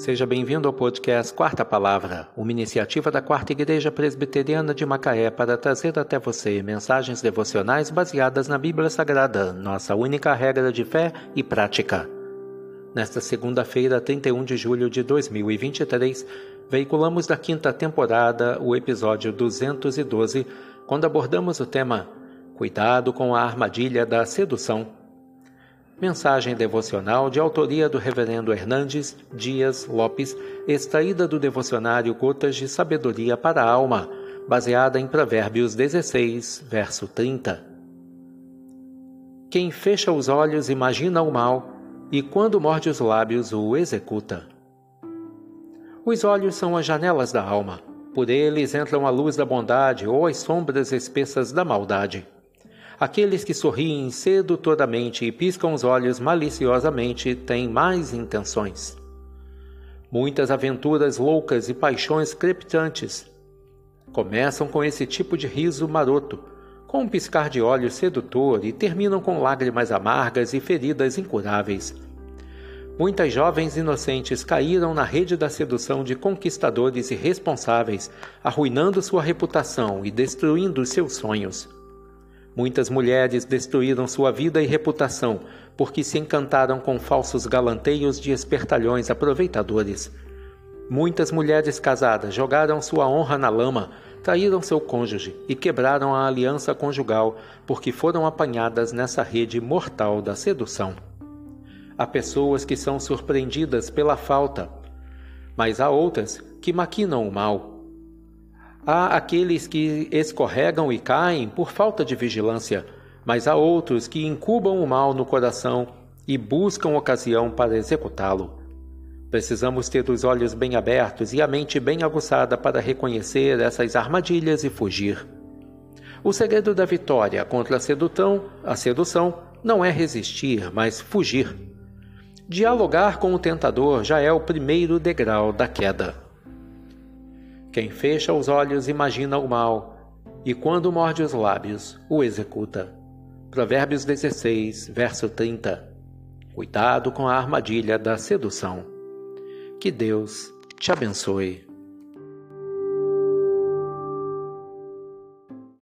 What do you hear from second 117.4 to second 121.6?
para executá-lo. Precisamos ter os olhos bem abertos e a